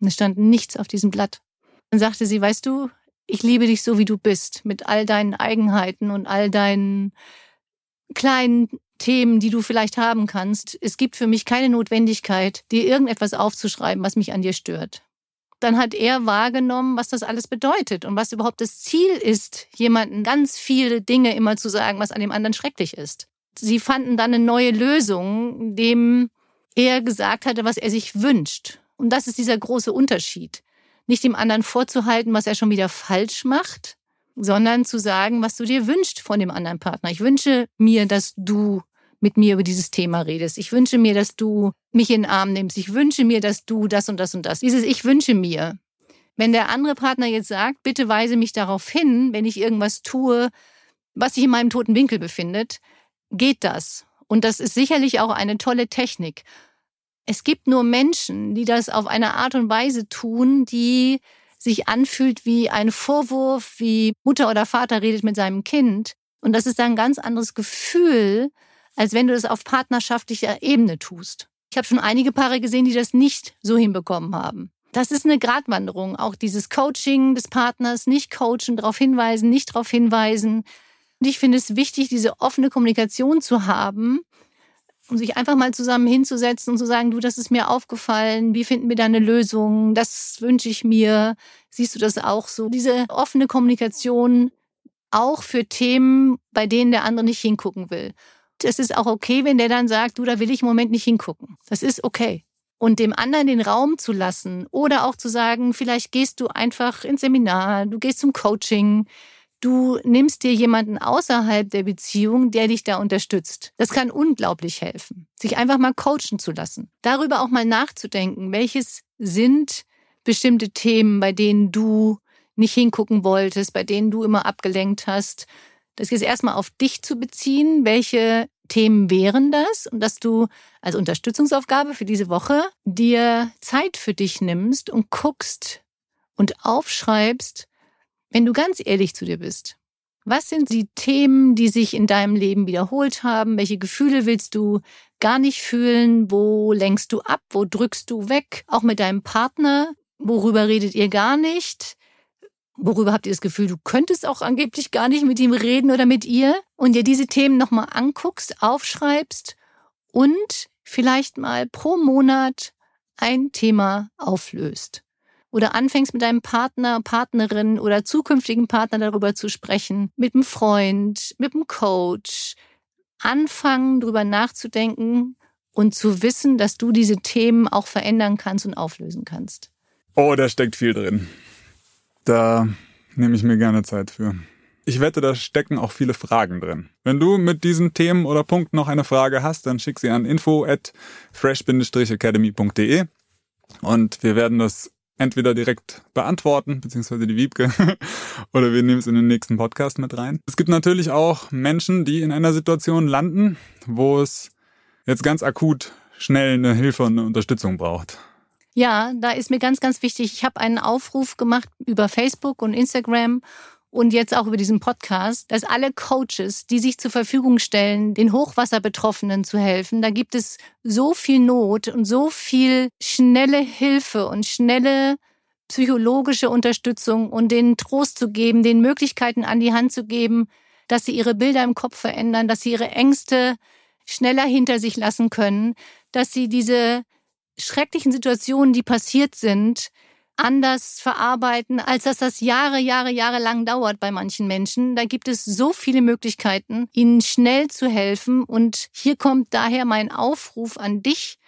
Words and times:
Es 0.00 0.14
stand 0.14 0.38
nichts 0.38 0.76
auf 0.76 0.88
diesem 0.88 1.10
Blatt. 1.10 1.42
Dann 1.90 2.00
sagte 2.00 2.26
sie, 2.26 2.40
weißt 2.40 2.64
du, 2.66 2.90
ich 3.26 3.42
liebe 3.42 3.66
dich 3.66 3.82
so, 3.82 3.98
wie 3.98 4.04
du 4.04 4.18
bist, 4.18 4.64
mit 4.64 4.86
all 4.86 5.04
deinen 5.04 5.34
Eigenheiten 5.34 6.10
und 6.10 6.26
all 6.26 6.50
deinen 6.50 7.12
kleinen 8.14 8.68
Themen, 8.98 9.40
die 9.40 9.50
du 9.50 9.62
vielleicht 9.62 9.96
haben 9.96 10.26
kannst. 10.26 10.78
Es 10.80 10.96
gibt 10.96 11.16
für 11.16 11.26
mich 11.26 11.44
keine 11.44 11.68
Notwendigkeit, 11.68 12.64
dir 12.72 12.84
irgendetwas 12.84 13.34
aufzuschreiben, 13.34 14.02
was 14.02 14.16
mich 14.16 14.32
an 14.32 14.42
dir 14.42 14.52
stört 14.52 15.02
dann 15.60 15.78
hat 15.78 15.94
er 15.94 16.26
wahrgenommen, 16.26 16.96
was 16.96 17.08
das 17.08 17.22
alles 17.22 17.48
bedeutet 17.48 18.04
und 18.04 18.16
was 18.16 18.32
überhaupt 18.32 18.60
das 18.60 18.80
Ziel 18.80 19.10
ist, 19.10 19.66
jemanden 19.74 20.22
ganz 20.22 20.58
viele 20.58 21.00
Dinge 21.00 21.34
immer 21.34 21.56
zu 21.56 21.68
sagen, 21.68 21.98
was 21.98 22.12
an 22.12 22.20
dem 22.20 22.32
anderen 22.32 22.52
schrecklich 22.52 22.96
ist. 22.96 23.28
Sie 23.58 23.80
fanden 23.80 24.16
dann 24.16 24.34
eine 24.34 24.44
neue 24.44 24.70
Lösung, 24.70 25.74
dem 25.74 26.30
er 26.74 27.00
gesagt 27.00 27.46
hatte, 27.46 27.64
was 27.64 27.78
er 27.78 27.90
sich 27.90 28.20
wünscht. 28.20 28.80
Und 28.96 29.10
das 29.10 29.26
ist 29.26 29.38
dieser 29.38 29.56
große 29.56 29.92
Unterschied. 29.92 30.62
nicht 31.08 31.22
dem 31.22 31.36
anderen 31.36 31.62
vorzuhalten, 31.62 32.32
was 32.32 32.48
er 32.48 32.56
schon 32.56 32.70
wieder 32.70 32.88
falsch 32.88 33.44
macht, 33.44 33.95
sondern 34.36 34.84
zu 34.84 34.98
sagen, 34.98 35.42
was 35.42 35.56
du 35.56 35.64
dir 35.64 35.86
wünschst 35.86 36.20
von 36.20 36.38
dem 36.38 36.50
anderen 36.50 36.78
Partner. 36.78 37.10
Ich 37.10 37.20
wünsche 37.20 37.66
mir, 37.78 38.06
dass 38.06 38.34
du 38.36 38.82
mit 39.20 39.36
mir 39.36 39.54
über 39.54 39.62
dieses 39.62 39.90
Thema 39.90 40.20
redest. 40.20 40.58
Ich 40.58 40.72
wünsche 40.72 40.98
mir, 40.98 41.14
dass 41.14 41.36
du 41.36 41.72
mich 41.92 42.10
in 42.10 42.22
den 42.22 42.30
Arm 42.30 42.52
nimmst. 42.52 42.76
Ich 42.76 42.92
wünsche 42.92 43.24
mir, 43.24 43.40
dass 43.40 43.64
du 43.64 43.88
das 43.88 44.08
und 44.08 44.20
das 44.20 44.34
und 44.34 44.44
das. 44.44 44.60
Dieses 44.60 44.84
Ich 44.84 45.04
wünsche 45.04 45.34
mir. 45.34 45.78
Wenn 46.36 46.52
der 46.52 46.68
andere 46.68 46.94
Partner 46.94 47.26
jetzt 47.26 47.48
sagt, 47.48 47.82
bitte 47.82 48.08
weise 48.08 48.36
mich 48.36 48.52
darauf 48.52 48.88
hin, 48.88 49.32
wenn 49.32 49.46
ich 49.46 49.58
irgendwas 49.58 50.02
tue, 50.02 50.50
was 51.14 51.34
sich 51.34 51.44
in 51.44 51.50
meinem 51.50 51.70
toten 51.70 51.94
Winkel 51.94 52.18
befindet, 52.18 52.78
geht 53.30 53.64
das. 53.64 54.04
Und 54.28 54.44
das 54.44 54.60
ist 54.60 54.74
sicherlich 54.74 55.18
auch 55.20 55.30
eine 55.30 55.56
tolle 55.56 55.88
Technik. 55.88 56.42
Es 57.24 57.42
gibt 57.42 57.66
nur 57.66 57.82
Menschen, 57.82 58.54
die 58.54 58.66
das 58.66 58.90
auf 58.90 59.06
eine 59.06 59.34
Art 59.34 59.54
und 59.54 59.70
Weise 59.70 60.08
tun, 60.08 60.66
die 60.66 61.20
sich 61.58 61.88
anfühlt 61.88 62.44
wie 62.44 62.70
ein 62.70 62.92
Vorwurf, 62.92 63.74
wie 63.78 64.12
Mutter 64.24 64.50
oder 64.50 64.66
Vater 64.66 65.02
redet 65.02 65.24
mit 65.24 65.36
seinem 65.36 65.64
Kind. 65.64 66.12
Und 66.40 66.52
das 66.52 66.66
ist 66.66 66.78
dann 66.78 66.92
ein 66.92 66.96
ganz 66.96 67.18
anderes 67.18 67.54
Gefühl, 67.54 68.50
als 68.94 69.12
wenn 69.12 69.26
du 69.26 69.34
das 69.34 69.44
auf 69.44 69.64
partnerschaftlicher 69.64 70.62
Ebene 70.62 70.98
tust. 70.98 71.48
Ich 71.70 71.76
habe 71.76 71.86
schon 71.86 71.98
einige 71.98 72.32
Paare 72.32 72.60
gesehen, 72.60 72.84
die 72.84 72.94
das 72.94 73.12
nicht 73.12 73.54
so 73.62 73.76
hinbekommen 73.76 74.34
haben. 74.34 74.70
Das 74.92 75.10
ist 75.10 75.26
eine 75.26 75.38
Gratwanderung. 75.38 76.16
Auch 76.16 76.34
dieses 76.34 76.70
Coaching 76.70 77.34
des 77.34 77.48
Partners, 77.48 78.06
nicht 78.06 78.30
coachen, 78.30 78.76
darauf 78.76 78.96
hinweisen, 78.96 79.50
nicht 79.50 79.74
darauf 79.74 79.90
hinweisen. 79.90 80.64
Und 81.20 81.26
ich 81.28 81.38
finde 81.38 81.58
es 81.58 81.76
wichtig, 81.76 82.08
diese 82.08 82.40
offene 82.40 82.70
Kommunikation 82.70 83.40
zu 83.40 83.66
haben 83.66 84.20
um 85.08 85.18
sich 85.18 85.36
einfach 85.36 85.54
mal 85.54 85.72
zusammen 85.72 86.06
hinzusetzen 86.06 86.72
und 86.72 86.78
zu 86.78 86.86
sagen, 86.86 87.10
du, 87.10 87.20
das 87.20 87.38
ist 87.38 87.50
mir 87.50 87.70
aufgefallen, 87.70 88.54
wie 88.54 88.64
finden 88.64 88.88
wir 88.88 88.96
da 88.96 89.04
eine 89.04 89.18
Lösung, 89.18 89.94
das 89.94 90.38
wünsche 90.40 90.68
ich 90.68 90.84
mir, 90.84 91.36
siehst 91.70 91.94
du 91.94 91.98
das 91.98 92.18
auch 92.18 92.48
so? 92.48 92.68
Diese 92.68 93.06
offene 93.08 93.46
Kommunikation 93.46 94.50
auch 95.10 95.42
für 95.42 95.64
Themen, 95.64 96.38
bei 96.52 96.66
denen 96.66 96.90
der 96.90 97.04
andere 97.04 97.24
nicht 97.24 97.40
hingucken 97.40 97.90
will. 97.90 98.12
Es 98.62 98.78
ist 98.78 98.96
auch 98.96 99.06
okay, 99.06 99.44
wenn 99.44 99.58
der 99.58 99.68
dann 99.68 99.88
sagt, 99.88 100.18
du, 100.18 100.24
da 100.24 100.38
will 100.38 100.50
ich 100.50 100.62
im 100.62 100.68
Moment 100.68 100.90
nicht 100.90 101.04
hingucken. 101.04 101.56
Das 101.68 101.82
ist 101.82 102.02
okay. 102.04 102.44
Und 102.78 102.98
dem 102.98 103.12
anderen 103.12 103.46
den 103.46 103.60
Raum 103.60 103.96
zu 103.98 104.12
lassen 104.12 104.66
oder 104.70 105.06
auch 105.06 105.16
zu 105.16 105.28
sagen, 105.28 105.72
vielleicht 105.72 106.12
gehst 106.12 106.40
du 106.40 106.48
einfach 106.48 107.04
ins 107.04 107.22
Seminar, 107.22 107.86
du 107.86 107.98
gehst 107.98 108.18
zum 108.18 108.32
Coaching, 108.32 109.06
du 109.60 109.98
nimmst 110.04 110.42
dir 110.42 110.52
jemanden 110.52 110.98
außerhalb 110.98 111.70
der 111.70 111.82
Beziehung, 111.82 112.50
der 112.50 112.68
dich 112.68 112.84
da 112.84 112.96
unterstützt. 112.96 113.72
Das 113.76 113.90
kann 113.90 114.10
unglaublich 114.10 114.82
helfen, 114.82 115.26
sich 115.40 115.56
einfach 115.56 115.78
mal 115.78 115.94
coachen 115.94 116.38
zu 116.38 116.52
lassen. 116.52 116.90
Darüber 117.02 117.40
auch 117.40 117.48
mal 117.48 117.64
nachzudenken, 117.64 118.52
welches 118.52 119.02
sind 119.18 119.82
bestimmte 120.24 120.70
Themen, 120.70 121.20
bei 121.20 121.32
denen 121.32 121.72
du 121.72 122.18
nicht 122.56 122.74
hingucken 122.74 123.24
wolltest, 123.24 123.72
bei 123.72 123.84
denen 123.84 124.10
du 124.10 124.24
immer 124.24 124.46
abgelenkt 124.46 125.06
hast. 125.06 125.46
Das 125.94 126.10
jetzt 126.10 126.22
erstmal 126.22 126.54
auf 126.54 126.70
dich 126.70 127.02
zu 127.02 127.16
beziehen, 127.16 127.84
welche 127.84 128.48
Themen 128.68 129.10
wären 129.10 129.52
das 129.52 129.86
und 129.86 130.00
dass 130.00 130.18
du 130.18 130.48
als 130.80 130.96
Unterstützungsaufgabe 130.96 131.94
für 131.94 132.04
diese 132.04 132.28
Woche 132.28 132.64
dir 132.84 133.50
Zeit 133.60 133.96
für 133.96 134.12
dich 134.12 134.40
nimmst 134.40 134.90
und 134.90 135.10
guckst 135.10 135.82
und 136.34 136.64
aufschreibst, 136.64 137.68
wenn 138.30 138.44
du 138.44 138.52
ganz 138.52 138.82
ehrlich 138.84 139.14
zu 139.14 139.24
dir 139.24 139.38
bist, 139.38 139.76
was 140.28 140.48
sind 140.48 140.70
die 140.70 140.88
Themen, 140.96 141.54
die 141.54 141.68
sich 141.68 141.94
in 141.94 142.08
deinem 142.08 142.34
Leben 142.34 142.66
wiederholt 142.66 143.22
haben? 143.22 143.56
Welche 143.56 143.78
Gefühle 143.78 144.26
willst 144.26 144.56
du 144.56 144.80
gar 145.20 145.38
nicht 145.38 145.62
fühlen? 145.62 146.32
Wo 146.32 146.72
lenkst 146.72 147.12
du 147.12 147.20
ab? 147.20 147.42
Wo 147.50 147.64
drückst 147.64 148.10
du 148.10 148.28
weg? 148.28 148.64
Auch 148.66 148.82
mit 148.82 148.98
deinem 148.98 149.22
Partner. 149.22 149.94
Worüber 150.18 150.66
redet 150.66 150.96
ihr 150.96 151.08
gar 151.08 151.36
nicht? 151.36 151.96
Worüber 152.76 153.12
habt 153.12 153.26
ihr 153.26 153.32
das 153.32 153.40
Gefühl, 153.40 153.68
du 153.68 153.76
könntest 153.82 154.26
auch 154.26 154.42
angeblich 154.42 154.90
gar 154.90 155.08
nicht 155.08 155.24
mit 155.24 155.38
ihm 155.38 155.52
reden 155.52 155.92
oder 155.92 156.06
mit 156.06 156.24
ihr? 156.24 156.60
Und 156.74 156.94
dir 156.94 157.04
diese 157.04 157.28
Themen 157.28 157.56
nochmal 157.56 157.86
anguckst, 157.92 158.60
aufschreibst 158.60 159.54
und 160.10 160.66
vielleicht 160.82 161.38
mal 161.38 161.68
pro 161.68 161.96
Monat 161.96 162.72
ein 163.16 163.52
Thema 163.52 164.10
auflöst 164.18 165.05
oder 165.56 165.74
anfängst 165.74 166.12
mit 166.12 166.20
deinem 166.20 166.42
Partner, 166.42 167.00
Partnerin 167.02 167.78
oder 167.78 168.04
zukünftigen 168.04 168.68
Partner 168.68 168.98
darüber 168.98 169.34
zu 169.34 169.48
sprechen, 169.48 170.12
mit 170.14 170.34
einem 170.34 170.44
Freund, 170.44 171.34
mit 171.38 171.54
einem 171.54 171.66
Coach, 171.66 172.56
anfangen, 173.20 174.00
darüber 174.00 174.22
nachzudenken 174.22 175.36
und 175.72 175.94
zu 175.94 176.20
wissen, 176.22 176.58
dass 176.58 176.76
du 176.76 176.92
diese 176.92 177.16
Themen 177.16 177.68
auch 177.68 177.86
verändern 177.86 178.36
kannst 178.36 178.66
und 178.66 178.74
auflösen 178.74 179.24
kannst. 179.24 179.70
Oh, 180.14 180.34
da 180.36 180.50
steckt 180.50 180.76
viel 180.76 180.92
drin. 180.92 181.26
Da 182.26 182.68
nehme 183.14 183.34
ich 183.34 183.42
mir 183.42 183.56
gerne 183.56 183.82
Zeit 183.82 184.10
für. 184.10 184.34
Ich 184.84 185.00
wette, 185.00 185.22
da 185.22 185.34
stecken 185.34 185.78
auch 185.78 185.90
viele 185.90 186.12
Fragen 186.12 186.60
drin. 186.60 186.90
Wenn 187.02 187.18
du 187.18 187.38
mit 187.38 187.64
diesen 187.64 187.94
Themen 187.94 188.26
oder 188.26 188.44
Punkten 188.44 188.76
noch 188.76 188.88
eine 188.88 189.04
Frage 189.04 189.42
hast, 189.42 189.64
dann 189.64 189.78
schick 189.78 190.00
sie 190.00 190.10
an 190.10 190.26
info 190.26 190.66
at 190.66 190.92
fresh-academy.de 191.32 193.06
und 193.80 194.22
wir 194.22 194.36
werden 194.36 194.58
das 194.58 194.92
entweder 195.18 195.54
direkt 195.54 196.02
beantworten, 196.14 196.80
beziehungsweise 196.80 197.26
die 197.26 197.36
Wiebke, 197.36 197.72
oder 198.52 198.72
wir 198.72 198.82
nehmen 198.82 198.98
es 198.98 199.06
in 199.06 199.14
den 199.14 199.26
nächsten 199.26 199.56
Podcast 199.56 199.98
mit 199.98 200.16
rein. 200.16 200.40
Es 200.46 200.56
gibt 200.56 200.68
natürlich 200.68 201.10
auch 201.10 201.50
Menschen, 201.50 202.04
die 202.04 202.22
in 202.22 202.32
einer 202.32 202.52
Situation 202.52 203.06
landen, 203.06 203.56
wo 203.86 204.20
es 204.20 204.50
jetzt 205.06 205.22
ganz 205.22 205.42
akut 205.42 205.92
schnell 206.18 206.54
eine 206.54 206.74
Hilfe 206.74 207.04
und 207.04 207.18
eine 207.18 207.26
Unterstützung 207.26 207.76
braucht. 207.76 208.18
Ja, 208.74 209.12
da 209.18 209.30
ist 209.30 209.50
mir 209.50 209.58
ganz, 209.58 209.80
ganz 209.80 210.02
wichtig, 210.02 210.34
ich 210.34 210.44
habe 210.44 210.60
einen 210.60 210.78
Aufruf 210.78 211.38
gemacht 211.38 211.68
über 211.86 212.10
Facebook 212.10 212.60
und 212.60 212.74
Instagram 212.74 213.40
und 213.96 214.12
jetzt 214.12 214.36
auch 214.36 214.46
über 214.46 214.58
diesen 214.58 214.78
Podcast, 214.78 215.50
dass 215.50 215.64
alle 215.64 215.90
Coaches, 215.92 216.66
die 216.66 216.78
sich 216.78 216.98
zur 216.98 217.10
Verfügung 217.10 217.58
stellen, 217.58 218.12
den 218.12 218.30
Hochwasserbetroffenen 218.30 219.42
zu 219.42 219.58
helfen, 219.58 220.02
da 220.02 220.10
gibt 220.10 220.34
es 220.34 220.58
so 220.82 221.14
viel 221.14 221.38
Not 221.40 221.88
und 221.88 222.04
so 222.04 222.28
viel 222.28 222.90
schnelle 223.00 223.58
Hilfe 223.58 224.28
und 224.28 224.44
schnelle 224.44 225.16
psychologische 225.68 226.50
Unterstützung 226.50 227.32
und 227.32 227.48
denen 227.48 227.76
Trost 227.78 228.18
zu 228.18 228.30
geben, 228.30 228.62
den 228.62 228.80
Möglichkeiten 228.80 229.44
an 229.44 229.60
die 229.60 229.72
Hand 229.72 229.92
zu 229.92 230.04
geben, 230.04 230.48
dass 230.88 231.06
sie 231.06 231.12
ihre 231.12 231.34
Bilder 231.34 231.64
im 231.64 231.74
Kopf 231.74 231.96
verändern, 231.96 232.48
dass 232.48 232.60
sie 232.60 232.72
ihre 232.72 232.90
Ängste 232.90 233.56
schneller 234.04 234.44
hinter 234.44 234.78
sich 234.78 234.96
lassen 234.96 235.30
können, 235.30 235.74
dass 236.12 236.32
sie 236.32 236.48
diese 236.48 237.02
schrecklichen 237.58 238.12
Situationen, 238.12 238.74
die 238.74 238.82
passiert 238.82 239.34
sind, 239.34 239.88
anders 240.36 241.00
verarbeiten, 241.00 241.80
als 241.80 242.04
dass 242.04 242.18
das 242.18 242.40
Jahre, 242.40 242.78
Jahre, 242.78 243.10
Jahre 243.10 243.38
lang 243.38 243.64
dauert 243.64 243.98
bei 244.00 244.10
manchen 244.10 244.46
Menschen. 244.46 244.96
Da 244.96 245.04
gibt 245.04 245.28
es 245.28 245.44
so 245.44 245.72
viele 245.72 246.02
Möglichkeiten, 246.02 246.88
ihnen 246.92 247.20
schnell 247.20 247.68
zu 247.68 247.88
helfen. 247.88 248.44
Und 248.44 248.88
hier 248.92 249.16
kommt 249.16 249.54
daher 249.54 249.84
mein 249.84 250.12
Aufruf 250.12 250.78
an 250.78 251.02
dich 251.02 251.38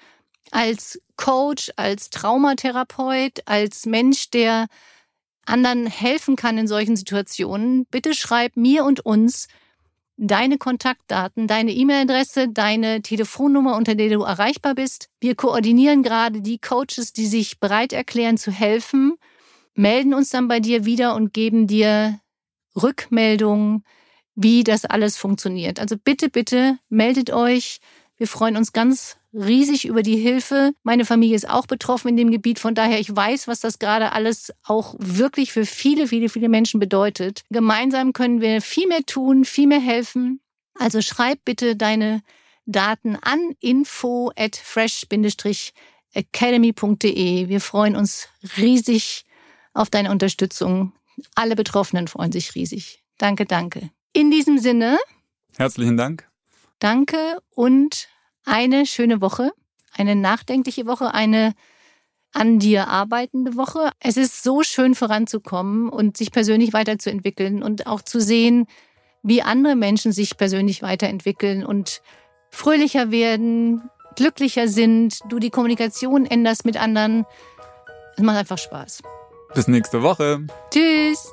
als 0.50 1.00
Coach, 1.16 1.70
als 1.76 2.10
Traumatherapeut, 2.10 3.42
als 3.46 3.86
Mensch, 3.86 4.30
der 4.30 4.66
anderen 5.44 5.86
helfen 5.86 6.36
kann 6.36 6.58
in 6.58 6.68
solchen 6.68 6.96
Situationen. 6.96 7.86
Bitte 7.86 8.14
schreib 8.14 8.56
mir 8.56 8.84
und 8.84 9.00
uns 9.00 9.48
deine 10.18 10.58
Kontaktdaten, 10.58 11.46
deine 11.46 11.72
E-Mail-Adresse, 11.72 12.48
deine 12.48 13.02
Telefonnummer, 13.02 13.76
unter 13.76 13.94
der 13.94 14.10
du 14.10 14.22
erreichbar 14.22 14.74
bist. 14.74 15.08
Wir 15.20 15.36
koordinieren 15.36 16.02
gerade 16.02 16.42
die 16.42 16.58
Coaches, 16.58 17.12
die 17.12 17.26
sich 17.26 17.60
bereit 17.60 17.92
erklären 17.92 18.36
zu 18.36 18.50
helfen, 18.50 19.14
melden 19.74 20.12
uns 20.12 20.30
dann 20.30 20.48
bei 20.48 20.58
dir 20.58 20.84
wieder 20.84 21.14
und 21.14 21.32
geben 21.32 21.68
dir 21.68 22.18
Rückmeldungen, 22.74 23.84
wie 24.34 24.64
das 24.64 24.84
alles 24.84 25.16
funktioniert. 25.16 25.78
Also 25.78 25.96
bitte, 25.96 26.28
bitte 26.28 26.78
meldet 26.88 27.30
euch. 27.30 27.78
Wir 28.16 28.26
freuen 28.26 28.56
uns 28.56 28.72
ganz 28.72 29.17
riesig 29.32 29.86
über 29.86 30.02
die 30.02 30.16
Hilfe. 30.16 30.72
Meine 30.82 31.04
Familie 31.04 31.36
ist 31.36 31.48
auch 31.48 31.66
betroffen 31.66 32.08
in 32.08 32.16
dem 32.16 32.30
Gebiet. 32.30 32.58
Von 32.58 32.74
daher, 32.74 32.98
ich 32.98 33.14
weiß, 33.14 33.46
was 33.48 33.60
das 33.60 33.78
gerade 33.78 34.12
alles 34.12 34.54
auch 34.64 34.94
wirklich 34.98 35.52
für 35.52 35.66
viele, 35.66 36.08
viele, 36.08 36.28
viele 36.28 36.48
Menschen 36.48 36.80
bedeutet. 36.80 37.42
Gemeinsam 37.50 38.12
können 38.12 38.40
wir 38.40 38.60
viel 38.62 38.88
mehr 38.88 39.04
tun, 39.06 39.44
viel 39.44 39.66
mehr 39.66 39.80
helfen. 39.80 40.40
Also 40.74 41.02
schreib 41.02 41.44
bitte 41.44 41.76
deine 41.76 42.22
Daten 42.66 43.16
an 43.16 43.54
info 43.60 44.30
at 44.36 44.56
fresh-academy.de. 44.56 47.48
Wir 47.48 47.60
freuen 47.60 47.96
uns 47.96 48.28
riesig 48.56 49.24
auf 49.74 49.90
deine 49.90 50.10
Unterstützung. 50.10 50.92
Alle 51.34 51.56
Betroffenen 51.56 52.06
freuen 52.08 52.32
sich 52.32 52.54
riesig. 52.54 53.02
Danke, 53.18 53.44
danke. 53.46 53.90
In 54.12 54.30
diesem 54.30 54.58
Sinne. 54.58 54.98
Herzlichen 55.56 55.96
Dank. 55.96 56.28
Danke 56.78 57.38
und 57.50 58.08
eine 58.48 58.86
schöne 58.86 59.20
Woche, 59.20 59.52
eine 59.96 60.16
nachdenkliche 60.16 60.86
Woche, 60.86 61.14
eine 61.14 61.54
an 62.32 62.58
dir 62.58 62.88
arbeitende 62.88 63.56
Woche. 63.56 63.90
Es 64.00 64.16
ist 64.16 64.42
so 64.42 64.62
schön 64.62 64.94
voranzukommen 64.94 65.88
und 65.88 66.16
sich 66.16 66.30
persönlich 66.30 66.72
weiterzuentwickeln 66.72 67.62
und 67.62 67.86
auch 67.86 68.02
zu 68.02 68.20
sehen, 68.20 68.66
wie 69.22 69.42
andere 69.42 69.76
Menschen 69.76 70.12
sich 70.12 70.36
persönlich 70.36 70.82
weiterentwickeln 70.82 71.64
und 71.64 72.02
fröhlicher 72.50 73.10
werden, 73.10 73.88
glücklicher 74.16 74.68
sind, 74.68 75.20
du 75.28 75.38
die 75.38 75.50
Kommunikation 75.50 76.26
änderst 76.26 76.64
mit 76.64 76.80
anderen. 76.80 77.24
Es 78.16 78.22
macht 78.22 78.36
einfach 78.36 78.58
Spaß. 78.58 79.02
Bis 79.54 79.68
nächste 79.68 80.02
Woche. 80.02 80.46
Tschüss. 80.70 81.32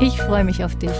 Ich 0.00 0.20
freue 0.20 0.44
mich 0.44 0.62
auf 0.62 0.76
dich. 0.76 0.92